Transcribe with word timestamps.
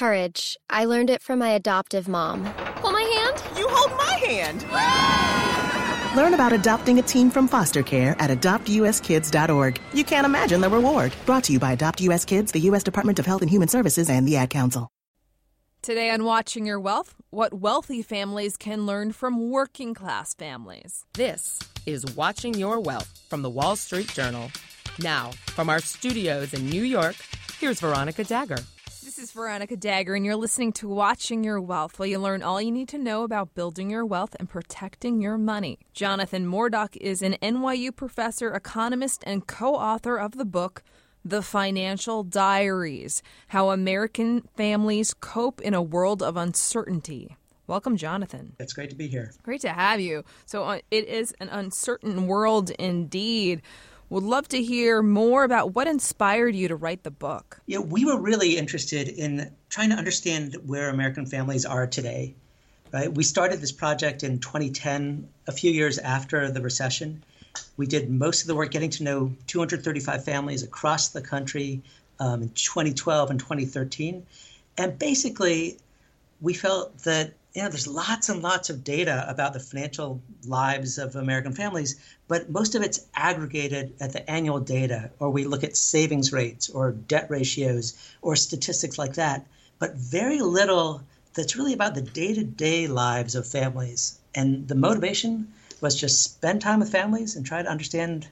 Courage. 0.00 0.56
I 0.70 0.86
learned 0.86 1.10
it 1.10 1.20
from 1.20 1.40
my 1.40 1.50
adoptive 1.50 2.08
mom. 2.08 2.46
Hold 2.80 2.94
my 2.94 3.02
hand? 3.02 3.58
You 3.58 3.68
hold 3.68 3.90
my 3.98 4.14
hand. 4.26 4.64
Learn 6.16 6.32
about 6.32 6.54
adopting 6.54 6.98
a 6.98 7.02
teen 7.02 7.30
from 7.30 7.46
foster 7.46 7.82
care 7.82 8.16
at 8.18 8.30
adoptuskids.org. 8.30 9.78
You 9.92 10.04
can't 10.04 10.24
imagine 10.24 10.62
the 10.62 10.70
reward. 10.70 11.12
Brought 11.26 11.44
to 11.44 11.52
you 11.52 11.58
by 11.58 11.72
Adopt 11.72 12.00
US 12.00 12.24
Kids, 12.24 12.50
the 12.50 12.60
U.S. 12.70 12.82
Department 12.82 13.18
of 13.18 13.26
Health 13.26 13.42
and 13.42 13.50
Human 13.50 13.68
Services, 13.68 14.08
and 14.08 14.26
the 14.26 14.38
Ad 14.38 14.48
Council. 14.48 14.88
Today 15.82 16.08
on 16.08 16.24
Watching 16.24 16.64
Your 16.64 16.80
Wealth, 16.80 17.14
what 17.28 17.52
wealthy 17.52 18.00
families 18.00 18.56
can 18.56 18.86
learn 18.86 19.12
from 19.12 19.50
working 19.50 19.92
class 19.92 20.32
families. 20.32 21.04
This 21.12 21.58
is 21.84 22.06
Watching 22.16 22.54
Your 22.54 22.80
Wealth 22.80 23.20
from 23.28 23.42
the 23.42 23.50
Wall 23.50 23.76
Street 23.76 24.08
Journal. 24.08 24.50
Now, 24.98 25.32
from 25.48 25.68
our 25.68 25.80
studios 25.80 26.54
in 26.54 26.70
New 26.70 26.84
York, 26.84 27.16
here's 27.58 27.80
Veronica 27.80 28.24
Dagher. 28.24 28.64
Is 29.30 29.34
Veronica 29.34 29.76
Dagher, 29.76 30.16
and 30.16 30.26
you're 30.26 30.34
listening 30.34 30.72
to 30.72 30.88
Watching 30.88 31.44
Your 31.44 31.60
Wealth, 31.60 32.00
where 32.00 32.08
you 32.08 32.18
learn 32.18 32.42
all 32.42 32.60
you 32.60 32.72
need 32.72 32.88
to 32.88 32.98
know 32.98 33.22
about 33.22 33.54
building 33.54 33.88
your 33.88 34.04
wealth 34.04 34.34
and 34.40 34.48
protecting 34.48 35.20
your 35.20 35.38
money. 35.38 35.78
Jonathan 35.92 36.48
Morduch 36.48 36.96
is 36.96 37.22
an 37.22 37.36
NYU 37.40 37.94
professor, 37.94 38.52
economist, 38.52 39.22
and 39.24 39.46
co 39.46 39.76
author 39.76 40.16
of 40.16 40.32
the 40.32 40.44
book. 40.44 40.82
The 41.24 41.42
Financial 41.42 42.24
Diaries 42.24 43.22
How 43.46 43.70
American 43.70 44.48
Families 44.56 45.14
Cope 45.14 45.60
in 45.60 45.74
a 45.74 45.82
World 45.82 46.24
of 46.24 46.36
Uncertainty. 46.36 47.36
Welcome, 47.68 47.96
Jonathan. 47.96 48.56
It's 48.58 48.72
great 48.72 48.90
to 48.90 48.96
be 48.96 49.06
here. 49.06 49.30
Great 49.44 49.60
to 49.60 49.68
have 49.68 50.00
you. 50.00 50.24
So, 50.44 50.64
uh, 50.64 50.80
it 50.90 51.06
is 51.06 51.32
an 51.38 51.50
uncertain 51.50 52.26
world 52.26 52.70
indeed. 52.70 53.62
Would 54.10 54.24
love 54.24 54.48
to 54.48 54.60
hear 54.60 55.02
more 55.02 55.44
about 55.44 55.76
what 55.76 55.86
inspired 55.86 56.56
you 56.56 56.66
to 56.66 56.74
write 56.74 57.04
the 57.04 57.12
book. 57.12 57.60
Yeah, 57.66 57.78
we 57.78 58.04
were 58.04 58.20
really 58.20 58.58
interested 58.58 59.06
in 59.08 59.52
trying 59.68 59.90
to 59.90 59.96
understand 59.96 60.56
where 60.66 60.90
American 60.90 61.26
families 61.26 61.64
are 61.64 61.86
today. 61.86 62.34
Right? 62.92 63.14
We 63.14 63.22
started 63.22 63.60
this 63.60 63.70
project 63.70 64.24
in 64.24 64.40
2010, 64.40 65.28
a 65.46 65.52
few 65.52 65.70
years 65.70 65.98
after 65.98 66.50
the 66.50 66.60
recession. 66.60 67.22
We 67.76 67.86
did 67.86 68.10
most 68.10 68.42
of 68.42 68.48
the 68.48 68.56
work 68.56 68.72
getting 68.72 68.90
to 68.90 69.04
know 69.04 69.32
235 69.46 70.24
families 70.24 70.64
across 70.64 71.10
the 71.10 71.20
country 71.20 71.80
um, 72.18 72.42
in 72.42 72.48
2012 72.48 73.30
and 73.30 73.38
2013. 73.38 74.26
And 74.76 74.98
basically, 74.98 75.78
we 76.40 76.54
felt 76.54 76.98
that 77.04 77.34
you 77.54 77.62
know, 77.62 77.68
there's 77.68 77.88
lots 77.88 78.28
and 78.28 78.42
lots 78.42 78.70
of 78.70 78.84
data 78.84 79.24
about 79.28 79.52
the 79.52 79.60
financial 79.60 80.22
lives 80.46 80.98
of 80.98 81.16
American 81.16 81.52
families, 81.52 81.96
but 82.28 82.48
most 82.48 82.74
of 82.76 82.82
it's 82.82 83.06
aggregated 83.14 83.92
at 84.00 84.12
the 84.12 84.30
annual 84.30 84.60
data, 84.60 85.10
or 85.18 85.30
we 85.30 85.44
look 85.44 85.64
at 85.64 85.76
savings 85.76 86.32
rates 86.32 86.70
or 86.70 86.92
debt 86.92 87.28
ratios 87.28 87.94
or 88.22 88.36
statistics 88.36 88.98
like 88.98 89.14
that, 89.14 89.44
but 89.80 89.96
very 89.96 90.40
little 90.40 91.02
that's 91.34 91.56
really 91.56 91.72
about 91.72 91.94
the 91.94 92.02
day 92.02 92.34
to 92.34 92.44
day 92.44 92.86
lives 92.86 93.34
of 93.34 93.46
families. 93.46 94.18
And 94.34 94.68
the 94.68 94.76
motivation 94.76 95.52
was 95.80 95.96
just 95.96 96.22
spend 96.22 96.60
time 96.60 96.80
with 96.80 96.92
families 96.92 97.34
and 97.34 97.44
try 97.44 97.62
to 97.62 97.68
understand 97.68 98.28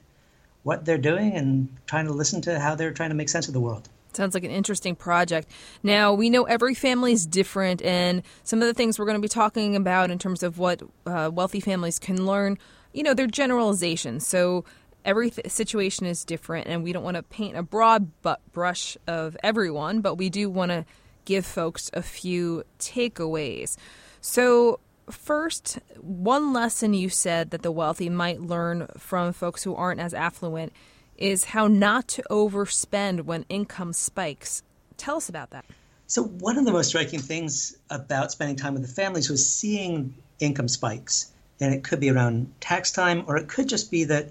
what 0.63 0.85
they're 0.85 0.97
doing 0.97 1.33
and 1.35 1.67
trying 1.87 2.05
to 2.05 2.13
listen 2.13 2.41
to 2.43 2.59
how 2.59 2.75
they're 2.75 2.93
trying 2.93 3.09
to 3.09 3.15
make 3.15 3.29
sense 3.29 3.47
of 3.47 3.53
the 3.53 3.59
world. 3.59 3.89
Sounds 4.13 4.33
like 4.33 4.43
an 4.43 4.51
interesting 4.51 4.95
project. 4.95 5.49
Now, 5.83 6.13
we 6.13 6.29
know 6.29 6.43
every 6.43 6.73
family 6.73 7.13
is 7.13 7.25
different, 7.25 7.81
and 7.81 8.23
some 8.43 8.61
of 8.61 8.67
the 8.67 8.73
things 8.73 8.97
we're 8.97 9.05
going 9.05 9.17
to 9.17 9.21
be 9.21 9.27
talking 9.27 9.75
about 9.75 10.09
in 10.09 10.17
terms 10.17 10.41
of 10.43 10.57
what 10.57 10.81
uh, 11.05 11.29
wealthy 11.31 11.59
families 11.59 11.99
can 11.99 12.25
learn, 12.25 12.57
you 12.93 13.03
know, 13.03 13.13
they're 13.13 13.27
generalizations. 13.27 14.25
So 14.25 14.65
every 15.05 15.29
th- 15.29 15.49
situation 15.49 16.05
is 16.05 16.25
different, 16.25 16.67
and 16.67 16.83
we 16.83 16.91
don't 16.91 17.03
want 17.03 17.17
to 17.17 17.23
paint 17.23 17.55
a 17.55 17.63
broad 17.63 18.11
brush 18.51 18.97
of 19.07 19.37
everyone, 19.43 20.01
but 20.01 20.15
we 20.15 20.29
do 20.29 20.49
want 20.49 20.71
to 20.71 20.85
give 21.25 21.45
folks 21.45 21.91
a 21.93 22.01
few 22.01 22.63
takeaways. 22.79 23.77
So, 24.21 24.79
first, 25.09 25.79
one 26.01 26.53
lesson 26.53 26.93
you 26.93 27.09
said 27.09 27.51
that 27.51 27.61
the 27.61 27.71
wealthy 27.71 28.09
might 28.09 28.41
learn 28.41 28.87
from 28.97 29.33
folks 29.33 29.63
who 29.63 29.75
aren't 29.75 29.99
as 29.99 30.13
affluent 30.13 30.73
is 31.19 31.43
how 31.45 31.67
not 31.67 32.07
to 32.07 32.23
overspend 32.31 33.25
when 33.25 33.45
income 33.49 33.93
spikes. 33.93 34.63
Tell 34.97 35.17
us 35.17 35.29
about 35.29 35.51
that. 35.51 35.65
So, 36.07 36.23
one 36.23 36.57
of 36.57 36.65
the 36.65 36.71
most 36.71 36.87
striking 36.87 37.19
things 37.19 37.77
about 37.89 38.31
spending 38.31 38.55
time 38.55 38.73
with 38.73 38.81
the 38.81 38.91
families 38.91 39.29
was 39.29 39.47
seeing 39.47 40.15
income 40.39 40.67
spikes. 40.67 41.31
And 41.61 41.73
it 41.73 41.83
could 41.83 41.99
be 41.99 42.09
around 42.09 42.51
tax 42.61 42.91
time, 42.91 43.25
or 43.27 43.37
it 43.37 43.47
could 43.47 43.67
just 43.67 43.91
be 43.91 44.05
that, 44.05 44.29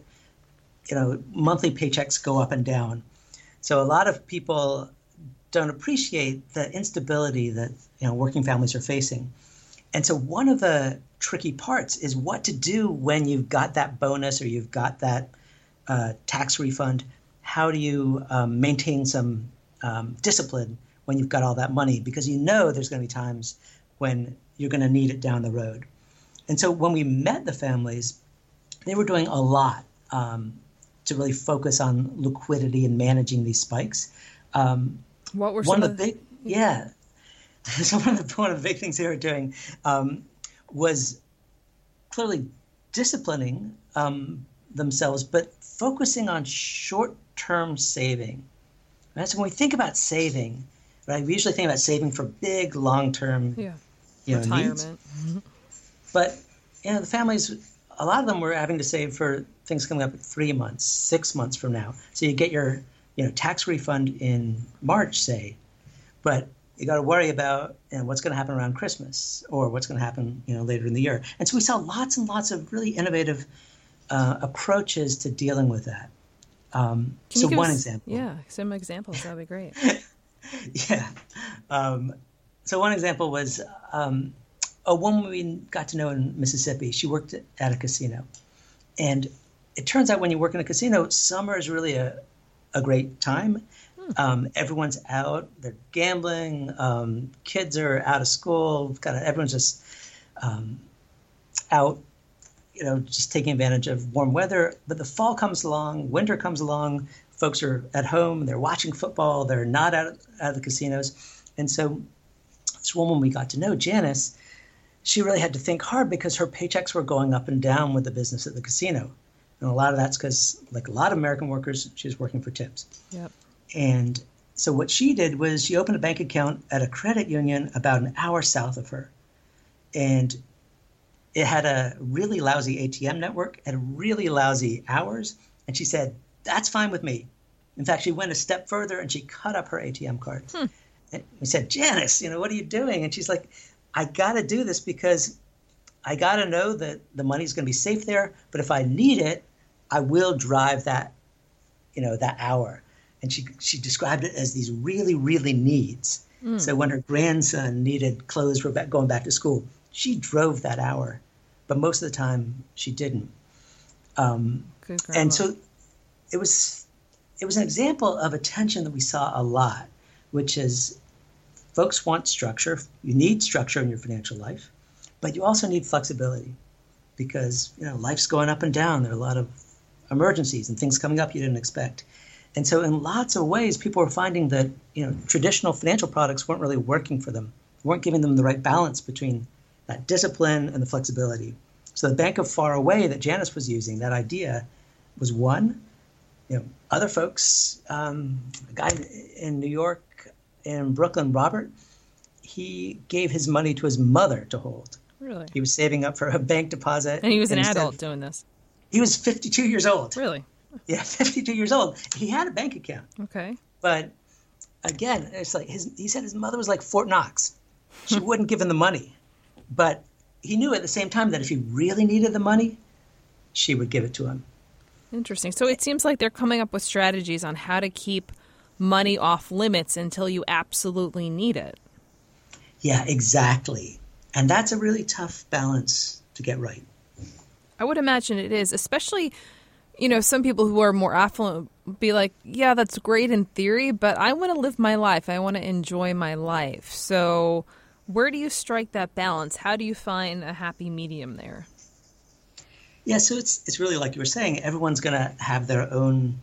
you 0.88 0.96
know, 0.96 1.22
monthly 1.32 1.70
paychecks 1.70 2.22
go 2.22 2.40
up 2.40 2.50
and 2.50 2.64
down. 2.64 3.02
So, 3.60 3.80
a 3.80 3.84
lot 3.84 4.08
of 4.08 4.26
people 4.26 4.90
don't 5.50 5.70
appreciate 5.70 6.52
the 6.54 6.70
instability 6.72 7.50
that, 7.50 7.70
you 8.00 8.08
know, 8.08 8.14
working 8.14 8.42
families 8.42 8.74
are 8.74 8.80
facing. 8.80 9.32
And 9.94 10.04
so, 10.04 10.16
one 10.16 10.48
of 10.48 10.60
the 10.60 10.98
tricky 11.20 11.52
parts 11.52 11.96
is 11.96 12.16
what 12.16 12.44
to 12.44 12.52
do 12.52 12.90
when 12.90 13.28
you've 13.28 13.48
got 13.48 13.74
that 13.74 14.00
bonus 14.00 14.42
or 14.42 14.48
you've 14.48 14.70
got 14.70 15.00
that 15.00 15.28
uh, 15.88 16.12
tax 16.26 16.58
refund? 16.58 17.04
How 17.42 17.70
do 17.70 17.78
you 17.78 18.24
um, 18.30 18.60
maintain 18.60 19.04
some 19.06 19.48
um, 19.82 20.16
discipline 20.22 20.76
when 21.06 21.18
you've 21.18 21.28
got 21.28 21.42
all 21.42 21.54
that 21.54 21.72
money? 21.72 22.00
Because 22.00 22.28
you 22.28 22.38
know 22.38 22.72
there's 22.72 22.88
going 22.88 23.00
to 23.00 23.08
be 23.08 23.12
times 23.12 23.56
when 23.98 24.36
you're 24.58 24.70
going 24.70 24.82
to 24.82 24.88
need 24.88 25.10
it 25.10 25.20
down 25.20 25.42
the 25.42 25.50
road. 25.50 25.84
And 26.48 26.58
so 26.58 26.70
when 26.70 26.92
we 26.92 27.04
met 27.04 27.44
the 27.44 27.52
families, 27.52 28.18
they 28.84 28.94
were 28.94 29.04
doing 29.04 29.26
a 29.26 29.40
lot 29.40 29.84
um, 30.10 30.54
to 31.04 31.14
really 31.14 31.32
focus 31.32 31.80
on 31.80 32.10
liquidity 32.16 32.84
and 32.84 32.96
managing 32.96 33.44
these 33.44 33.60
spikes. 33.60 34.12
Um, 34.54 34.98
what 35.32 35.52
were 35.52 35.62
one 35.62 35.82
of 35.82 35.96
the 35.96 36.04
big 36.04 36.18
yeah? 36.44 36.88
so 37.64 37.98
one 37.98 38.18
of 38.18 38.28
the 38.28 38.34
one 38.34 38.50
of 38.50 38.62
the 38.62 38.68
big 38.68 38.78
things 38.78 38.96
they 38.96 39.06
were 39.06 39.16
doing 39.16 39.54
um, 39.84 40.24
was 40.72 41.20
clearly 42.10 42.46
disciplining 42.92 43.76
um, 43.94 44.44
themselves, 44.78 45.24
but 45.24 45.52
focusing 45.62 46.28
on 46.28 46.44
short 46.44 47.14
term 47.36 47.76
saving. 47.76 48.42
Right? 49.14 49.28
So 49.28 49.38
when 49.38 49.50
we 49.50 49.54
think 49.54 49.74
about 49.74 49.96
saving, 49.96 50.64
right, 51.06 51.24
we 51.24 51.32
usually 51.32 51.54
think 51.54 51.66
about 51.66 51.78
saving 51.78 52.12
for 52.12 52.24
big 52.24 52.76
long 52.76 53.12
term 53.12 53.54
yeah. 53.56 53.72
you 54.24 54.36
know, 54.36 54.42
retirement. 54.42 54.86
Needs. 55.24 55.42
But 56.12 56.38
you 56.82 56.92
know, 56.92 57.00
the 57.00 57.06
families 57.06 57.74
a 57.98 58.06
lot 58.06 58.20
of 58.20 58.26
them 58.26 58.40
were 58.40 58.52
having 58.52 58.78
to 58.78 58.84
save 58.84 59.14
for 59.14 59.44
things 59.66 59.86
coming 59.86 60.02
up 60.02 60.14
three 60.14 60.52
months, 60.52 60.84
six 60.84 61.34
months 61.34 61.56
from 61.56 61.72
now. 61.72 61.94
So 62.14 62.26
you 62.26 62.32
get 62.32 62.52
your 62.52 62.82
you 63.16 63.24
know 63.24 63.30
tax 63.32 63.66
refund 63.66 64.16
in 64.20 64.62
March, 64.82 65.20
say, 65.20 65.56
but 66.22 66.48
you 66.76 66.86
got 66.86 66.96
to 66.96 67.02
worry 67.02 67.28
about 67.28 67.74
you 67.90 67.98
know, 67.98 68.04
what's 68.04 68.20
going 68.20 68.30
to 68.30 68.36
happen 68.36 68.54
around 68.54 68.74
Christmas 68.74 69.44
or 69.48 69.68
what's 69.68 69.86
going 69.86 69.98
to 69.98 70.04
happen 70.04 70.42
you 70.46 70.54
know 70.54 70.62
later 70.62 70.86
in 70.86 70.94
the 70.94 71.02
year. 71.02 71.22
And 71.38 71.48
so 71.48 71.56
we 71.56 71.60
saw 71.60 71.76
lots 71.76 72.16
and 72.16 72.28
lots 72.28 72.50
of 72.50 72.72
really 72.72 72.90
innovative 72.90 73.44
uh, 74.10 74.38
approaches 74.42 75.18
to 75.18 75.30
dealing 75.30 75.68
with 75.68 75.84
that. 75.86 76.10
Um, 76.72 77.18
so 77.30 77.48
one 77.48 77.70
us, 77.70 77.76
example. 77.76 78.12
Yeah, 78.12 78.36
some 78.48 78.72
examples. 78.72 79.22
That'd 79.22 79.38
be 79.38 79.44
great. 79.44 79.74
yeah. 80.90 81.08
Um, 81.70 82.14
so 82.64 82.78
one 82.78 82.92
example 82.92 83.30
was 83.30 83.60
um, 83.92 84.34
a 84.84 84.94
woman 84.94 85.28
we 85.28 85.42
got 85.70 85.88
to 85.88 85.96
know 85.96 86.10
in 86.10 86.38
Mississippi. 86.38 86.90
She 86.90 87.06
worked 87.06 87.34
at 87.58 87.72
a 87.72 87.76
casino, 87.76 88.24
and 88.98 89.28
it 89.76 89.86
turns 89.86 90.10
out 90.10 90.20
when 90.20 90.30
you 90.30 90.38
work 90.38 90.54
in 90.54 90.60
a 90.60 90.64
casino, 90.64 91.08
summer 91.08 91.56
is 91.56 91.70
really 91.70 91.94
a 91.94 92.20
a 92.74 92.82
great 92.82 93.20
time. 93.20 93.66
Hmm. 93.98 94.10
Um, 94.16 94.48
everyone's 94.54 94.98
out; 95.08 95.48
they're 95.60 95.76
gambling. 95.92 96.74
Um, 96.78 97.30
kids 97.44 97.78
are 97.78 98.02
out 98.04 98.20
of 98.20 98.28
school. 98.28 98.96
Kind 99.00 99.16
of 99.16 99.22
everyone's 99.22 99.52
just 99.52 99.82
um, 100.42 100.80
out 101.70 101.98
you 102.78 102.84
know, 102.84 103.00
just 103.00 103.32
taking 103.32 103.52
advantage 103.52 103.88
of 103.88 104.14
warm 104.14 104.32
weather. 104.32 104.74
But 104.86 104.98
the 104.98 105.04
fall 105.04 105.34
comes 105.34 105.64
along, 105.64 106.10
winter 106.10 106.36
comes 106.36 106.60
along, 106.60 107.08
folks 107.30 107.62
are 107.62 107.84
at 107.92 108.06
home, 108.06 108.46
they're 108.46 108.58
watching 108.58 108.92
football, 108.92 109.44
they're 109.44 109.64
not 109.64 109.94
out, 109.94 110.16
out 110.40 110.50
of 110.50 110.54
the 110.54 110.60
casinos. 110.60 111.42
And 111.58 111.68
so 111.68 112.00
this 112.74 112.94
woman 112.94 113.20
we 113.20 113.30
got 113.30 113.50
to 113.50 113.58
know, 113.58 113.74
Janice, 113.74 114.38
she 115.02 115.22
really 115.22 115.40
had 115.40 115.52
to 115.54 115.58
think 115.58 115.82
hard 115.82 116.08
because 116.08 116.36
her 116.36 116.46
paychecks 116.46 116.94
were 116.94 117.02
going 117.02 117.34
up 117.34 117.48
and 117.48 117.60
down 117.60 117.94
with 117.94 118.04
the 118.04 118.10
business 118.10 118.46
at 118.46 118.54
the 118.54 118.60
casino. 118.60 119.10
And 119.60 119.68
a 119.68 119.72
lot 119.72 119.92
of 119.92 119.98
that's 119.98 120.16
because, 120.16 120.62
like 120.70 120.86
a 120.86 120.92
lot 120.92 121.10
of 121.10 121.18
American 121.18 121.48
workers, 121.48 121.90
she 121.96 122.06
was 122.06 122.20
working 122.20 122.40
for 122.40 122.52
tips. 122.52 122.86
Yep. 123.10 123.32
And 123.74 124.22
so 124.54 124.72
what 124.72 124.90
she 124.90 125.14
did 125.14 125.38
was 125.38 125.64
she 125.64 125.76
opened 125.76 125.96
a 125.96 126.00
bank 126.00 126.20
account 126.20 126.64
at 126.70 126.82
a 126.82 126.86
credit 126.86 127.28
union 127.28 127.70
about 127.74 128.02
an 128.02 128.14
hour 128.16 128.42
south 128.42 128.76
of 128.76 128.88
her. 128.90 129.10
And 129.94 130.36
it 131.34 131.46
had 131.46 131.66
a 131.66 131.96
really 132.00 132.40
lousy 132.40 132.88
ATM 132.88 133.18
network, 133.18 133.60
had 133.64 133.98
really 133.98 134.28
lousy 134.28 134.84
hours, 134.88 135.36
and 135.66 135.76
she 135.76 135.84
said, 135.84 136.14
That's 136.44 136.68
fine 136.68 136.90
with 136.90 137.02
me. 137.02 137.26
In 137.76 137.84
fact, 137.84 138.02
she 138.02 138.12
went 138.12 138.32
a 138.32 138.34
step 138.34 138.68
further 138.68 138.98
and 138.98 139.10
she 139.10 139.20
cut 139.20 139.54
up 139.54 139.68
her 139.68 139.78
ATM 139.78 140.20
card. 140.20 140.44
Hmm. 140.50 140.66
And 141.12 141.22
we 141.40 141.46
said, 141.46 141.70
Janice, 141.70 142.20
you 142.20 142.28
know, 142.28 142.40
what 142.40 142.50
are 142.50 142.54
you 142.54 142.64
doing? 142.64 143.04
And 143.04 143.14
she's 143.14 143.28
like, 143.28 143.48
I 143.94 144.04
got 144.04 144.32
to 144.32 144.42
do 144.42 144.64
this 144.64 144.80
because 144.80 145.38
I 146.04 146.16
got 146.16 146.36
to 146.36 146.46
know 146.46 146.74
that 146.74 147.00
the 147.14 147.24
money's 147.24 147.52
going 147.52 147.64
to 147.64 147.68
be 147.68 147.72
safe 147.72 148.04
there. 148.04 148.34
But 148.50 148.60
if 148.60 148.70
I 148.70 148.82
need 148.82 149.20
it, 149.20 149.44
I 149.90 150.00
will 150.00 150.36
drive 150.36 150.84
that, 150.84 151.12
you 151.94 152.02
know, 152.02 152.16
that 152.16 152.36
hour. 152.38 152.82
And 153.22 153.32
she 153.32 153.46
she 153.58 153.78
described 153.78 154.24
it 154.24 154.34
as 154.34 154.54
these 154.54 154.70
really, 154.70 155.14
really 155.14 155.52
needs. 155.52 156.24
Mm. 156.44 156.60
So 156.60 156.74
when 156.74 156.90
her 156.90 157.02
grandson 157.08 157.82
needed 157.82 158.26
clothes 158.26 158.60
for 158.60 158.70
going 158.70 159.08
back 159.08 159.24
to 159.24 159.30
school, 159.30 159.64
she 159.98 160.14
drove 160.14 160.62
that 160.62 160.78
hour, 160.78 161.20
but 161.66 161.76
most 161.76 162.02
of 162.02 162.08
the 162.08 162.14
time 162.14 162.62
she 162.76 162.92
didn't. 162.92 163.28
Um, 164.16 164.64
and 165.12 165.34
so 165.34 165.56
it 166.30 166.36
was 166.36 166.86
it 167.40 167.46
was 167.46 167.56
an 167.56 167.64
example 167.64 168.16
of 168.16 168.32
a 168.32 168.38
tension 168.38 168.84
that 168.84 168.92
we 168.92 169.00
saw 169.00 169.32
a 169.34 169.42
lot, 169.42 169.88
which 170.30 170.56
is 170.56 171.00
folks 171.74 172.06
want 172.06 172.28
structure. 172.28 172.78
You 173.02 173.14
need 173.14 173.42
structure 173.42 173.80
in 173.82 173.88
your 173.88 173.98
financial 173.98 174.36
life, 174.36 174.70
but 175.20 175.34
you 175.34 175.42
also 175.42 175.66
need 175.66 175.84
flexibility 175.84 176.54
because 177.16 177.72
you 177.76 177.84
know 177.84 177.96
life's 177.96 178.28
going 178.28 178.48
up 178.48 178.62
and 178.62 178.72
down. 178.72 179.02
There 179.02 179.10
are 179.10 179.16
a 179.16 179.26
lot 179.28 179.36
of 179.36 179.48
emergencies 180.12 180.68
and 180.68 180.78
things 180.78 180.96
coming 180.96 181.18
up 181.18 181.34
you 181.34 181.40
didn't 181.40 181.56
expect. 181.56 182.04
And 182.54 182.64
so, 182.64 182.82
in 182.82 183.02
lots 183.02 183.34
of 183.34 183.46
ways, 183.46 183.76
people 183.76 184.04
were 184.04 184.10
finding 184.10 184.46
that 184.50 184.70
you 184.94 185.04
know 185.04 185.16
traditional 185.26 185.72
financial 185.72 186.06
products 186.06 186.46
weren't 186.46 186.60
really 186.60 186.76
working 186.76 187.20
for 187.20 187.32
them, 187.32 187.52
weren't 187.82 188.04
giving 188.04 188.20
them 188.20 188.36
the 188.36 188.44
right 188.44 188.62
balance 188.62 189.00
between 189.00 189.48
that 189.88 190.06
discipline 190.06 190.68
and 190.68 190.80
the 190.80 190.86
flexibility. 190.86 191.54
So, 191.94 192.08
the 192.08 192.14
Bank 192.14 192.38
of 192.38 192.48
Far 192.48 192.74
Away 192.74 193.08
that 193.08 193.18
Janice 193.18 193.54
was 193.54 193.68
using, 193.68 193.98
that 193.98 194.12
idea, 194.12 194.66
was 195.18 195.32
one. 195.32 195.82
You 196.48 196.58
know, 196.58 196.64
other 196.90 197.08
folks, 197.08 197.82
um, 197.90 198.38
a 198.70 198.72
guy 198.72 198.90
in 199.36 199.58
New 199.58 199.66
York, 199.66 200.32
in 200.64 200.94
Brooklyn, 200.94 201.32
Robert, 201.32 201.70
he 202.42 202.98
gave 203.08 203.30
his 203.30 203.48
money 203.48 203.74
to 203.74 203.84
his 203.84 203.98
mother 203.98 204.46
to 204.50 204.58
hold. 204.58 204.98
Really? 205.20 205.46
He 205.52 205.60
was 205.60 205.72
saving 205.72 206.04
up 206.04 206.16
for 206.16 206.28
a 206.28 206.38
bank 206.38 206.70
deposit. 206.70 207.20
And 207.22 207.32
he 207.32 207.40
was 207.40 207.50
an 207.50 207.58
adult 207.58 207.98
doing 207.98 208.20
this. 208.20 208.44
He 208.90 209.00
was 209.00 209.16
52 209.16 209.64
years 209.64 209.84
old. 209.84 210.16
Really? 210.16 210.44
Yeah, 210.86 211.02
52 211.02 211.52
years 211.52 211.72
old. 211.72 211.98
He 212.16 212.28
had 212.28 212.46
a 212.46 212.50
bank 212.50 212.76
account. 212.76 213.06
Okay. 213.24 213.56
But 213.80 214.10
again, 214.84 215.30
it's 215.32 215.54
like 215.54 215.68
his, 215.68 215.90
he 215.96 216.08
said 216.08 216.22
his 216.22 216.34
mother 216.34 216.56
was 216.56 216.68
like 216.68 216.82
Fort 216.82 217.08
Knox. 217.08 217.56
She 218.06 218.20
wouldn't 218.20 218.48
give 218.48 218.60
him 218.60 218.68
the 218.68 218.74
money. 218.74 219.14
But 219.70 220.04
he 220.42 220.56
knew 220.56 220.74
at 220.74 220.82
the 220.82 220.88
same 220.88 221.10
time 221.10 221.30
that 221.30 221.40
if 221.40 221.48
he 221.48 221.56
really 221.56 222.04
needed 222.04 222.32
the 222.32 222.38
money, 222.38 222.78
she 223.52 223.74
would 223.74 223.90
give 223.90 224.04
it 224.04 224.14
to 224.14 224.26
him. 224.26 224.44
Interesting. 225.12 225.52
So 225.52 225.66
it 225.66 225.80
seems 225.80 226.04
like 226.04 226.18
they're 226.18 226.30
coming 226.30 226.60
up 226.60 226.72
with 226.72 226.82
strategies 226.82 227.44
on 227.44 227.54
how 227.54 227.80
to 227.80 227.90
keep 227.90 228.32
money 228.78 229.18
off 229.18 229.50
limits 229.50 229.96
until 229.96 230.28
you 230.28 230.44
absolutely 230.46 231.30
need 231.30 231.56
it. 231.56 231.78
Yeah, 232.80 233.04
exactly. 233.06 233.98
And 234.34 234.48
that's 234.48 234.72
a 234.72 234.78
really 234.78 235.04
tough 235.04 235.44
balance 235.50 236.22
to 236.34 236.42
get 236.42 236.58
right. 236.58 236.82
I 237.80 237.84
would 237.84 237.98
imagine 237.98 238.38
it 238.38 238.52
is, 238.52 238.72
especially, 238.72 239.32
you 239.98 240.08
know, 240.08 240.20
some 240.20 240.42
people 240.42 240.66
who 240.66 240.80
are 240.80 240.92
more 240.92 241.14
affluent 241.14 241.70
be 242.00 242.12
like, 242.12 242.32
yeah, 242.44 242.74
that's 242.74 242.98
great 242.98 243.30
in 243.30 243.46
theory, 243.46 243.90
but 243.92 244.18
I 244.18 244.32
want 244.34 244.52
to 244.52 244.60
live 244.60 244.78
my 244.78 244.96
life. 244.96 245.28
I 245.28 245.38
want 245.38 245.56
to 245.56 245.66
enjoy 245.66 246.14
my 246.14 246.34
life. 246.34 246.92
So, 246.92 247.64
where 248.08 248.30
do 248.30 248.38
you 248.38 248.50
strike 248.50 248.92
that 248.92 249.14
balance? 249.14 249.56
How 249.56 249.76
do 249.76 249.84
you 249.84 249.94
find 249.94 250.42
a 250.42 250.54
happy 250.54 250.90
medium 250.90 251.36
there? 251.36 251.66
Yeah, 253.04 253.18
so 253.18 253.36
it's 253.36 253.62
it's 253.68 253.78
really 253.78 253.96
like 253.96 254.16
you 254.16 254.20
were 254.20 254.26
saying. 254.26 254.60
Everyone's 254.62 255.00
going 255.00 255.14
to 255.14 255.34
have 255.38 255.66
their 255.66 255.92
own 255.92 256.40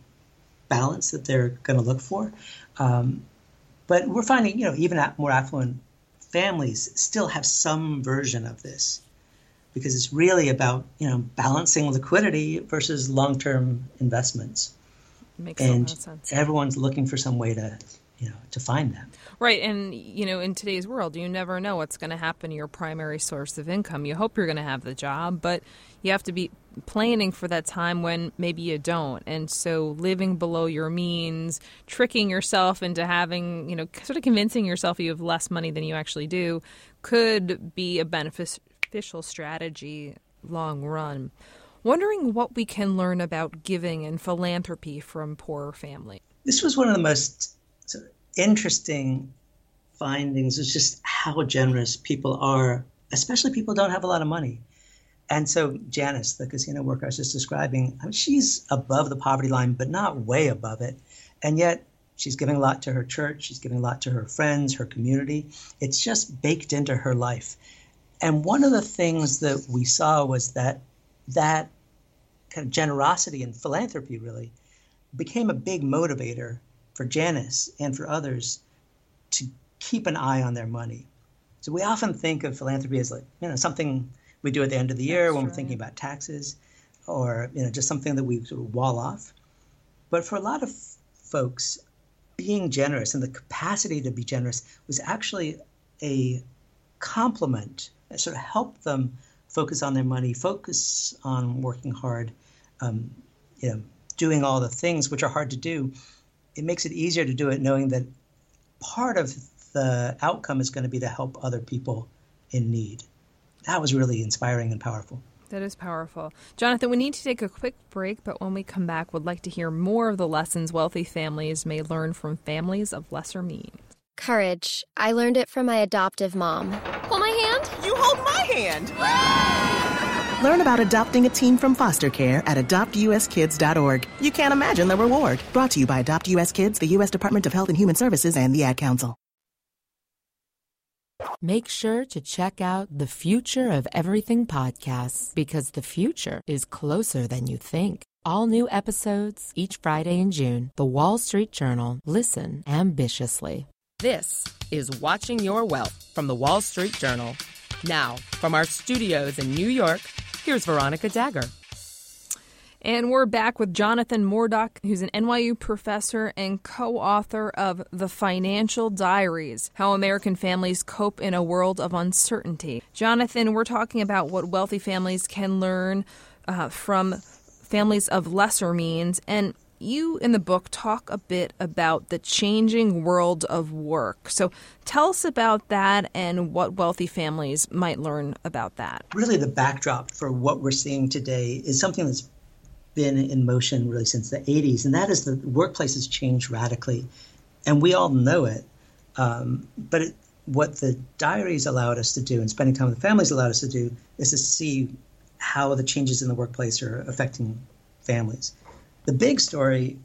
balance 0.68 1.10
that 1.10 1.24
they're 1.24 1.50
going 1.50 1.78
to 1.78 1.84
look 1.84 2.00
for, 2.00 2.32
um, 2.78 3.22
but 3.86 4.08
we're 4.08 4.22
finding, 4.22 4.58
you 4.58 4.64
know, 4.64 4.74
even 4.76 4.98
at 4.98 5.18
more 5.18 5.30
affluent 5.30 5.78
families 6.20 6.90
still 7.00 7.28
have 7.28 7.46
some 7.46 8.02
version 8.02 8.46
of 8.46 8.62
this 8.62 9.00
because 9.74 9.94
it's 9.94 10.12
really 10.12 10.48
about 10.48 10.84
you 10.98 11.08
know 11.08 11.18
balancing 11.18 11.90
liquidity 11.90 12.60
versus 12.60 13.10
long-term 13.10 13.88
investments. 14.00 14.72
Makes 15.38 15.62
and 15.62 15.90
sense. 15.90 16.32
Everyone's 16.32 16.76
looking 16.76 17.06
for 17.06 17.16
some 17.16 17.38
way 17.38 17.54
to 17.54 17.78
you 18.18 18.28
know 18.28 18.36
to 18.50 18.60
find 18.60 18.94
them 18.94 19.10
Right, 19.38 19.60
and 19.60 19.94
you 19.94 20.24
know, 20.24 20.40
in 20.40 20.54
today's 20.54 20.86
world, 20.86 21.14
you 21.14 21.28
never 21.28 21.60
know 21.60 21.76
what's 21.76 21.98
going 21.98 22.10
to 22.10 22.16
happen 22.16 22.50
to 22.50 22.56
your 22.56 22.68
primary 22.68 23.18
source 23.18 23.58
of 23.58 23.68
income. 23.68 24.06
You 24.06 24.14
hope 24.14 24.36
you're 24.36 24.46
going 24.46 24.56
to 24.56 24.62
have 24.62 24.82
the 24.82 24.94
job, 24.94 25.42
but 25.42 25.62
you 26.00 26.10
have 26.12 26.22
to 26.22 26.32
be 26.32 26.50
planning 26.86 27.32
for 27.32 27.46
that 27.48 27.66
time 27.66 28.02
when 28.02 28.32
maybe 28.38 28.62
you 28.62 28.78
don't. 28.78 29.22
And 29.26 29.50
so 29.50 29.94
living 29.98 30.36
below 30.36 30.64
your 30.64 30.88
means, 30.88 31.60
tricking 31.86 32.30
yourself 32.30 32.82
into 32.82 33.06
having, 33.06 33.68
you 33.68 33.76
know, 33.76 33.88
sort 34.02 34.16
of 34.16 34.22
convincing 34.22 34.64
yourself 34.64 34.98
you 34.98 35.10
have 35.10 35.20
less 35.20 35.50
money 35.50 35.70
than 35.70 35.84
you 35.84 35.94
actually 35.94 36.26
do 36.26 36.62
could 37.02 37.74
be 37.74 37.98
a 37.98 38.06
beneficial 38.06 39.22
strategy 39.22 40.16
long 40.42 40.82
run. 40.82 41.30
Wondering 41.82 42.32
what 42.32 42.56
we 42.56 42.64
can 42.64 42.96
learn 42.96 43.20
about 43.20 43.62
giving 43.62 44.06
and 44.06 44.18
philanthropy 44.18 44.98
from 44.98 45.36
poorer 45.36 45.72
families. 45.72 46.20
This 46.44 46.62
was 46.62 46.76
one 46.76 46.88
of 46.88 46.94
the 46.94 47.02
most 47.02 47.55
of 47.94 48.02
interesting 48.36 49.32
findings 49.94 50.58
is 50.58 50.72
just 50.72 51.00
how 51.02 51.42
generous 51.44 51.96
people 51.96 52.36
are, 52.36 52.84
especially 53.12 53.52
people 53.52 53.74
don't 53.74 53.90
have 53.90 54.04
a 54.04 54.06
lot 54.06 54.22
of 54.22 54.28
money. 54.28 54.60
And 55.28 55.48
so 55.48 55.78
Janice, 55.90 56.34
the 56.34 56.46
casino 56.46 56.82
worker 56.82 57.06
I 57.06 57.08
was 57.08 57.16
just 57.16 57.32
describing, 57.32 57.98
I 58.00 58.04
mean, 58.04 58.12
she's 58.12 58.64
above 58.70 59.10
the 59.10 59.16
poverty 59.16 59.48
line, 59.48 59.72
but 59.72 59.88
not 59.88 60.20
way 60.20 60.48
above 60.48 60.80
it. 60.82 60.96
And 61.42 61.58
yet 61.58 61.84
she's 62.16 62.36
giving 62.36 62.56
a 62.56 62.60
lot 62.60 62.82
to 62.82 62.92
her 62.92 63.04
church. 63.04 63.44
She's 63.44 63.58
giving 63.58 63.78
a 63.78 63.80
lot 63.80 64.02
to 64.02 64.10
her 64.10 64.26
friends, 64.26 64.74
her 64.74 64.86
community. 64.86 65.46
It's 65.80 66.02
just 66.02 66.40
baked 66.42 66.72
into 66.72 66.94
her 66.94 67.14
life. 67.14 67.56
And 68.22 68.44
one 68.44 68.64
of 68.64 68.70
the 68.70 68.82
things 68.82 69.40
that 69.40 69.66
we 69.68 69.84
saw 69.84 70.24
was 70.24 70.52
that 70.52 70.80
that 71.28 71.70
kind 72.50 72.66
of 72.66 72.70
generosity 72.70 73.42
and 73.42 73.54
philanthropy 73.54 74.18
really 74.18 74.52
became 75.14 75.50
a 75.50 75.54
big 75.54 75.82
motivator 75.82 76.58
for 76.96 77.04
Janice 77.04 77.70
and 77.78 77.94
for 77.94 78.08
others 78.08 78.60
to 79.32 79.44
keep 79.80 80.06
an 80.06 80.16
eye 80.16 80.42
on 80.42 80.54
their 80.54 80.66
money. 80.66 81.06
So 81.60 81.70
we 81.70 81.82
often 81.82 82.14
think 82.14 82.42
of 82.42 82.56
philanthropy 82.56 82.98
as 82.98 83.10
like, 83.10 83.24
you 83.40 83.48
know, 83.48 83.56
something 83.56 84.08
we 84.42 84.50
do 84.50 84.62
at 84.62 84.70
the 84.70 84.76
end 84.76 84.90
of 84.90 84.96
the 84.96 85.04
year 85.04 85.24
That's 85.24 85.34
when 85.34 85.44
right. 85.44 85.50
we're 85.50 85.56
thinking 85.56 85.74
about 85.74 85.94
taxes 85.94 86.56
or, 87.06 87.50
you 87.54 87.62
know, 87.62 87.70
just 87.70 87.86
something 87.86 88.16
that 88.16 88.24
we 88.24 88.42
sort 88.44 88.62
of 88.62 88.74
wall 88.74 88.98
off. 88.98 89.34
But 90.08 90.24
for 90.24 90.36
a 90.36 90.40
lot 90.40 90.62
of 90.62 90.72
folks, 91.14 91.78
being 92.38 92.70
generous 92.70 93.12
and 93.12 93.22
the 93.22 93.28
capacity 93.28 94.00
to 94.00 94.10
be 94.10 94.24
generous 94.24 94.62
was 94.86 94.98
actually 95.00 95.58
a 96.02 96.42
complement 96.98 97.90
that 98.08 98.20
sort 98.20 98.36
of 98.36 98.42
help 98.42 98.80
them 98.82 99.18
focus 99.48 99.82
on 99.82 99.92
their 99.92 100.04
money, 100.04 100.32
focus 100.32 101.14
on 101.24 101.60
working 101.60 101.92
hard, 101.92 102.32
um, 102.80 103.10
you 103.58 103.70
know, 103.70 103.82
doing 104.16 104.44
all 104.44 104.60
the 104.60 104.68
things 104.68 105.10
which 105.10 105.22
are 105.22 105.28
hard 105.28 105.50
to 105.50 105.56
do. 105.56 105.92
It 106.56 106.64
makes 106.64 106.84
it 106.84 106.92
easier 106.92 107.24
to 107.24 107.34
do 107.34 107.48
it 107.50 107.60
knowing 107.60 107.88
that 107.88 108.04
part 108.80 109.16
of 109.16 109.34
the 109.72 110.16
outcome 110.22 110.60
is 110.60 110.70
going 110.70 110.84
to 110.84 110.90
be 110.90 110.98
to 111.00 111.08
help 111.08 111.42
other 111.44 111.60
people 111.60 112.08
in 112.50 112.70
need. 112.70 113.02
That 113.66 113.80
was 113.80 113.94
really 113.94 114.22
inspiring 114.22 114.72
and 114.72 114.80
powerful. 114.80 115.20
That 115.50 115.62
is 115.62 115.74
powerful. 115.74 116.32
Jonathan, 116.56 116.90
we 116.90 116.96
need 116.96 117.14
to 117.14 117.22
take 117.22 117.42
a 117.42 117.48
quick 117.48 117.74
break, 117.90 118.24
but 118.24 118.40
when 118.40 118.54
we 118.54 118.62
come 118.62 118.86
back, 118.86 119.12
we'd 119.12 119.24
like 119.24 119.42
to 119.42 119.50
hear 119.50 119.70
more 119.70 120.08
of 120.08 120.16
the 120.16 120.26
lessons 120.26 120.72
wealthy 120.72 121.04
families 121.04 121.64
may 121.64 121.82
learn 121.82 122.14
from 122.14 122.36
families 122.38 122.92
of 122.92 123.10
lesser 123.12 123.42
means. 123.42 123.78
Courage. 124.16 124.84
I 124.96 125.12
learned 125.12 125.36
it 125.36 125.48
from 125.48 125.66
my 125.66 125.76
adoptive 125.76 126.34
mom. 126.34 126.72
Hold 126.72 127.20
my 127.20 127.28
hand. 127.28 127.84
You 127.84 127.94
hold 127.96 128.18
my 128.24 128.40
hand. 128.40 129.75
Learn 130.42 130.60
about 130.60 130.80
adopting 130.80 131.24
a 131.24 131.30
teen 131.30 131.56
from 131.56 131.74
foster 131.74 132.10
care 132.10 132.42
at 132.46 132.58
adoptuskids.org. 132.58 134.06
You 134.20 134.30
can't 134.30 134.52
imagine 134.52 134.88
the 134.88 134.96
reward. 134.96 135.40
Brought 135.52 135.70
to 135.72 135.80
you 135.80 135.86
by 135.86 136.00
Adopt 136.00 136.28
US 136.28 136.52
Kids, 136.52 136.78
the 136.78 136.88
U.S. 136.88 137.10
Department 137.10 137.46
of 137.46 137.54
Health 137.54 137.68
and 137.70 137.76
Human 137.78 137.94
Services, 137.96 138.36
and 138.36 138.54
the 138.54 138.64
Ad 138.64 138.76
Council. 138.76 139.16
Make 141.40 141.68
sure 141.68 142.04
to 142.04 142.20
check 142.20 142.60
out 142.60 142.88
the 142.90 143.06
Future 143.06 143.70
of 143.70 143.88
Everything 143.92 144.46
podcasts 144.46 145.34
because 145.34 145.70
the 145.70 145.82
future 145.82 146.42
is 146.46 146.66
closer 146.66 147.26
than 147.26 147.46
you 147.46 147.56
think. 147.56 148.02
All 148.24 148.46
new 148.46 148.68
episodes 148.70 149.52
each 149.54 149.76
Friday 149.76 150.20
in 150.20 150.30
June. 150.30 150.70
The 150.76 150.84
Wall 150.84 151.16
Street 151.16 151.52
Journal. 151.52 152.00
Listen 152.04 152.62
ambitiously. 152.66 153.66
This 154.00 154.44
is 154.70 155.00
Watching 155.00 155.38
Your 155.38 155.64
Wealth 155.64 156.10
from 156.14 156.26
the 156.26 156.34
Wall 156.34 156.60
Street 156.60 156.92
Journal. 156.92 157.34
Now, 157.84 158.16
from 158.32 158.54
our 158.54 158.64
studios 158.64 159.38
in 159.38 159.54
New 159.54 159.68
York, 159.68 160.00
here's 160.46 160.64
Veronica 160.64 161.08
Dagher. 161.08 161.50
And 162.80 163.10
we're 163.10 163.26
back 163.26 163.58
with 163.58 163.74
Jonathan 163.74 164.24
Morduch, 164.24 164.78
who's 164.84 165.02
an 165.02 165.10
NYU 165.12 165.58
professor 165.58 166.32
and 166.36 166.62
co 166.62 166.98
author 166.98 167.50
of 167.50 167.82
The 167.90 168.08
Financial 168.08 168.88
Diaries 168.88 169.72
How 169.74 169.92
American 169.92 170.36
Families 170.36 170.84
Cope 170.84 171.20
in 171.20 171.34
a 171.34 171.42
World 171.42 171.80
of 171.80 171.92
Uncertainty. 171.92 172.84
Jonathan, 172.92 173.54
we're 173.54 173.64
talking 173.64 174.00
about 174.00 174.30
what 174.30 174.44
wealthy 174.44 174.78
families 174.78 175.26
can 175.26 175.58
learn 175.58 176.04
uh, 176.46 176.68
from 176.68 177.16
families 177.64 178.06
of 178.06 178.32
lesser 178.32 178.72
means. 178.72 179.20
And 179.26 179.52
you 179.78 180.18
in 180.18 180.32
the 180.32 180.38
book 180.38 180.68
talk 180.70 181.10
a 181.10 181.18
bit 181.18 181.52
about 181.60 182.08
the 182.08 182.18
changing 182.18 183.04
world 183.04 183.44
of 183.44 183.72
work. 183.72 184.30
So 184.30 184.50
tell 184.84 185.10
us 185.10 185.24
about 185.24 185.68
that 185.68 186.10
and 186.14 186.52
what 186.52 186.74
wealthy 186.74 187.06
families 187.06 187.70
might 187.70 187.98
learn 187.98 188.34
about 188.44 188.76
that. 188.76 189.04
Really, 189.14 189.36
the 189.36 189.46
backdrop 189.46 190.10
for 190.10 190.32
what 190.32 190.60
we're 190.60 190.70
seeing 190.70 191.08
today 191.08 191.62
is 191.64 191.80
something 191.80 192.06
that's 192.06 192.28
been 192.94 193.18
in 193.18 193.44
motion 193.44 193.88
really 193.88 194.06
since 194.06 194.30
the 194.30 194.38
80s, 194.38 194.84
and 194.84 194.94
that 194.94 195.10
is 195.10 195.24
the 195.24 195.36
workplace 195.48 195.94
has 195.94 196.06
changed 196.06 196.50
radically. 196.50 197.06
And 197.66 197.82
we 197.82 197.94
all 197.94 198.08
know 198.08 198.44
it. 198.46 198.64
Um, 199.16 199.66
but 199.76 200.02
it, 200.02 200.14
what 200.46 200.76
the 200.76 200.98
diaries 201.18 201.66
allowed 201.66 201.98
us 201.98 202.12
to 202.14 202.22
do 202.22 202.40
and 202.40 202.48
spending 202.48 202.74
time 202.74 202.88
with 202.88 202.96
the 202.96 203.00
families 203.00 203.30
allowed 203.30 203.50
us 203.50 203.60
to 203.60 203.68
do 203.68 203.94
is 204.18 204.30
to 204.30 204.38
see 204.38 204.88
how 205.38 205.74
the 205.74 205.82
changes 205.82 206.22
in 206.22 206.28
the 206.28 206.34
workplace 206.34 206.82
are 206.82 207.00
affecting 207.02 207.58
families. 208.02 208.54
The 209.06 209.12
big 209.12 209.40
story 209.40 209.98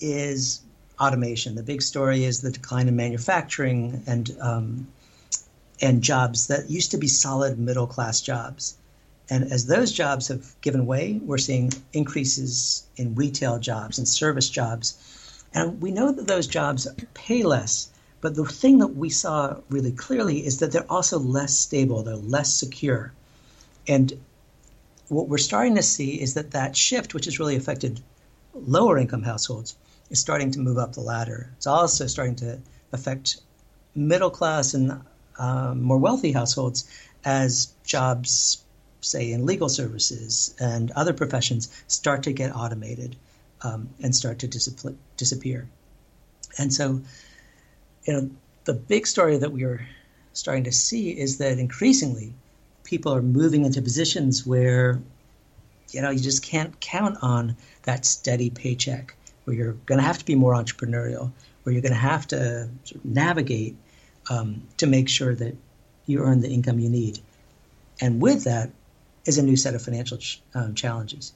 is 0.00 0.60
automation. 1.00 1.54
The 1.54 1.62
big 1.62 1.82
story 1.82 2.24
is 2.24 2.40
the 2.40 2.50
decline 2.50 2.88
in 2.88 2.96
manufacturing 2.96 4.02
and 4.06 4.36
um, 4.40 4.86
and 5.80 6.02
jobs 6.02 6.46
that 6.48 6.70
used 6.70 6.92
to 6.92 6.98
be 6.98 7.08
solid 7.08 7.58
middle 7.58 7.86
class 7.86 8.20
jobs. 8.20 8.76
And 9.30 9.50
as 9.50 9.66
those 9.66 9.90
jobs 9.90 10.28
have 10.28 10.54
given 10.60 10.86
way, 10.86 11.20
we're 11.24 11.38
seeing 11.38 11.72
increases 11.92 12.84
in 12.96 13.14
retail 13.14 13.58
jobs 13.58 13.98
and 13.98 14.06
service 14.06 14.50
jobs. 14.50 14.98
And 15.54 15.80
we 15.80 15.90
know 15.90 16.12
that 16.12 16.26
those 16.26 16.46
jobs 16.46 16.86
pay 17.14 17.42
less, 17.42 17.88
but 18.20 18.34
the 18.34 18.44
thing 18.44 18.78
that 18.78 18.94
we 18.94 19.08
saw 19.08 19.56
really 19.70 19.92
clearly 19.92 20.46
is 20.46 20.58
that 20.58 20.72
they're 20.72 20.92
also 20.92 21.18
less 21.18 21.54
stable, 21.54 22.02
they're 22.02 22.16
less 22.16 22.52
secure. 22.52 23.12
And 23.88 24.12
what 25.08 25.28
we're 25.28 25.38
starting 25.38 25.76
to 25.76 25.82
see 25.82 26.20
is 26.20 26.34
that 26.34 26.50
that 26.50 26.76
shift, 26.76 27.14
which 27.14 27.24
has 27.24 27.38
really 27.38 27.56
affected 27.56 28.00
lower 28.54 28.98
income 28.98 29.22
households, 29.22 29.76
is 30.10 30.18
starting 30.18 30.50
to 30.52 30.60
move 30.60 30.78
up 30.78 30.92
the 30.92 31.00
ladder. 31.00 31.50
It's 31.56 31.66
also 31.66 32.06
starting 32.06 32.36
to 32.36 32.58
affect 32.92 33.40
middle 33.94 34.30
class 34.30 34.74
and 34.74 35.00
um, 35.38 35.82
more 35.82 35.98
wealthy 35.98 36.32
households 36.32 36.88
as 37.24 37.72
jobs, 37.84 38.62
say 39.00 39.32
in 39.32 39.46
legal 39.46 39.68
services 39.68 40.54
and 40.60 40.90
other 40.92 41.12
professions, 41.12 41.68
start 41.86 42.22
to 42.24 42.32
get 42.32 42.54
automated 42.54 43.16
um, 43.62 43.88
and 44.02 44.14
start 44.14 44.38
to 44.40 44.48
disappear. 45.16 45.68
And 46.58 46.72
so, 46.72 47.00
you 48.04 48.12
know, 48.12 48.30
the 48.64 48.74
big 48.74 49.06
story 49.06 49.38
that 49.38 49.52
we 49.52 49.64
are 49.64 49.86
starting 50.32 50.64
to 50.64 50.72
see 50.72 51.10
is 51.10 51.38
that 51.38 51.58
increasingly 51.58 52.32
people 52.84 53.14
are 53.14 53.22
moving 53.22 53.64
into 53.64 53.80
positions 53.82 54.46
where, 54.46 55.00
you 55.94 56.02
know, 56.02 56.10
you 56.10 56.20
just 56.20 56.42
can't 56.42 56.78
count 56.80 57.18
on 57.22 57.56
that 57.82 58.04
steady 58.04 58.50
paycheck, 58.50 59.14
where 59.44 59.56
you're 59.56 59.72
going 59.86 59.98
to 59.98 60.04
have 60.04 60.18
to 60.18 60.24
be 60.24 60.34
more 60.34 60.54
entrepreneurial, 60.54 61.30
where 61.62 61.72
you're 61.72 61.82
going 61.82 61.92
to 61.92 61.98
have 61.98 62.26
to 62.28 62.68
navigate 63.04 63.76
um, 64.30 64.62
to 64.78 64.86
make 64.86 65.08
sure 65.08 65.34
that 65.34 65.56
you 66.06 66.20
earn 66.20 66.40
the 66.40 66.48
income 66.48 66.78
you 66.78 66.88
need. 66.88 67.20
And 68.00 68.20
with 68.20 68.44
that 68.44 68.70
is 69.24 69.38
a 69.38 69.42
new 69.42 69.56
set 69.56 69.74
of 69.74 69.82
financial 69.82 70.18
ch- 70.18 70.42
um, 70.54 70.74
challenges. 70.74 71.32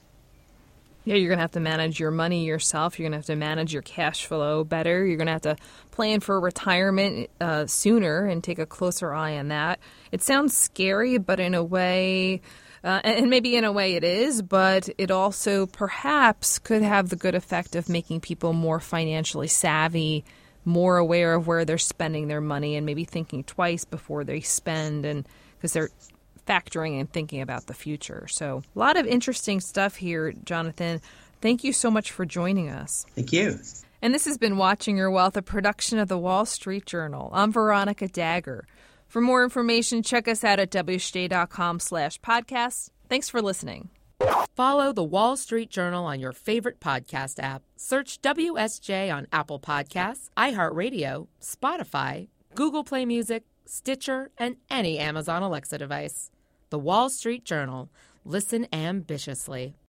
Yeah, 1.05 1.15
you're 1.15 1.29
going 1.29 1.37
to 1.37 1.43
have 1.43 1.51
to 1.51 1.59
manage 1.59 1.99
your 1.99 2.11
money 2.11 2.45
yourself. 2.45 2.99
You're 2.99 3.05
going 3.05 3.13
to 3.13 3.17
have 3.19 3.25
to 3.27 3.35
manage 3.35 3.73
your 3.73 3.81
cash 3.81 4.25
flow 4.25 4.63
better. 4.63 5.05
You're 5.05 5.17
going 5.17 5.27
to 5.27 5.33
have 5.33 5.41
to 5.43 5.55
plan 5.91 6.19
for 6.19 6.39
retirement 6.39 7.29
uh, 7.39 7.65
sooner 7.65 8.25
and 8.25 8.43
take 8.43 8.59
a 8.59 8.65
closer 8.65 9.13
eye 9.13 9.37
on 9.37 9.47
that. 9.47 9.79
It 10.11 10.21
sounds 10.21 10.55
scary, 10.55 11.17
but 11.17 11.39
in 11.39 11.55
a 11.55 11.63
way, 11.63 12.41
uh, 12.83 13.01
and 13.03 13.29
maybe 13.29 13.55
in 13.55 13.63
a 13.63 13.71
way 13.71 13.95
it 13.95 14.03
is, 14.03 14.41
but 14.41 14.89
it 14.97 15.11
also 15.11 15.65
perhaps 15.65 16.59
could 16.59 16.81
have 16.81 17.09
the 17.09 17.15
good 17.15 17.35
effect 17.35 17.75
of 17.75 17.89
making 17.89 18.21
people 18.21 18.53
more 18.53 18.79
financially 18.79 19.47
savvy 19.47 20.23
more 20.65 20.97
aware 20.97 21.33
of 21.33 21.47
where 21.47 21.65
they're 21.65 21.77
spending 21.77 22.27
their 22.27 22.41
money 22.41 22.75
and 22.75 22.85
maybe 22.85 23.03
thinking 23.03 23.43
twice 23.43 23.85
before 23.85 24.23
they 24.23 24.41
spend 24.41 25.05
and 25.05 25.27
because 25.57 25.73
they're 25.73 25.89
factoring 26.47 26.99
and 26.99 27.11
thinking 27.11 27.41
about 27.41 27.67
the 27.67 27.73
future. 27.73 28.27
So, 28.29 28.63
a 28.75 28.79
lot 28.79 28.97
of 28.97 29.05
interesting 29.05 29.59
stuff 29.59 29.95
here, 29.95 30.33
Jonathan. 30.43 31.01
Thank 31.41 31.63
you 31.63 31.73
so 31.73 31.89
much 31.89 32.11
for 32.11 32.25
joining 32.25 32.69
us. 32.69 33.05
Thank 33.15 33.31
you. 33.31 33.59
And 34.01 34.13
this 34.13 34.25
has 34.25 34.37
been 34.37 34.57
Watching 34.57 34.97
Your 34.97 35.11
Wealth, 35.11 35.37
a 35.37 35.41
production 35.41 35.99
of 35.99 36.07
the 36.07 36.17
Wall 36.17 36.45
Street 36.45 36.85
Journal. 36.85 37.29
I'm 37.33 37.51
Veronica 37.51 38.07
Dagher. 38.07 38.61
For 39.09 39.21
more 39.21 39.43
information, 39.43 40.03
check 40.03 40.27
us 40.27 40.43
out 40.43 40.59
at 40.59 40.69
wsj.com 40.69 41.79
slash 41.79 42.21
podcasts. 42.21 42.91
Thanks 43.09 43.27
for 43.27 43.41
listening. 43.41 43.89
Follow 44.55 44.93
the 44.93 45.03
Wall 45.03 45.35
Street 45.35 45.71
Journal 45.71 46.05
on 46.05 46.19
your 46.19 46.31
favorite 46.31 46.79
podcast 46.79 47.41
app. 47.41 47.63
Search 47.75 48.21
WSJ 48.21 49.11
on 49.11 49.25
Apple 49.33 49.59
Podcasts, 49.59 50.29
iHeartRadio, 50.37 51.27
Spotify, 51.41 52.27
Google 52.53 52.83
Play 52.83 53.05
Music, 53.05 53.45
Stitcher, 53.65 54.29
and 54.37 54.57
any 54.69 54.99
Amazon 54.99 55.41
Alexa 55.41 55.79
device. 55.79 56.29
The 56.69 56.79
Wall 56.79 57.09
Street 57.09 57.45
Journal. 57.45 57.89
Listen 58.25 58.67
ambitiously. 58.71 59.73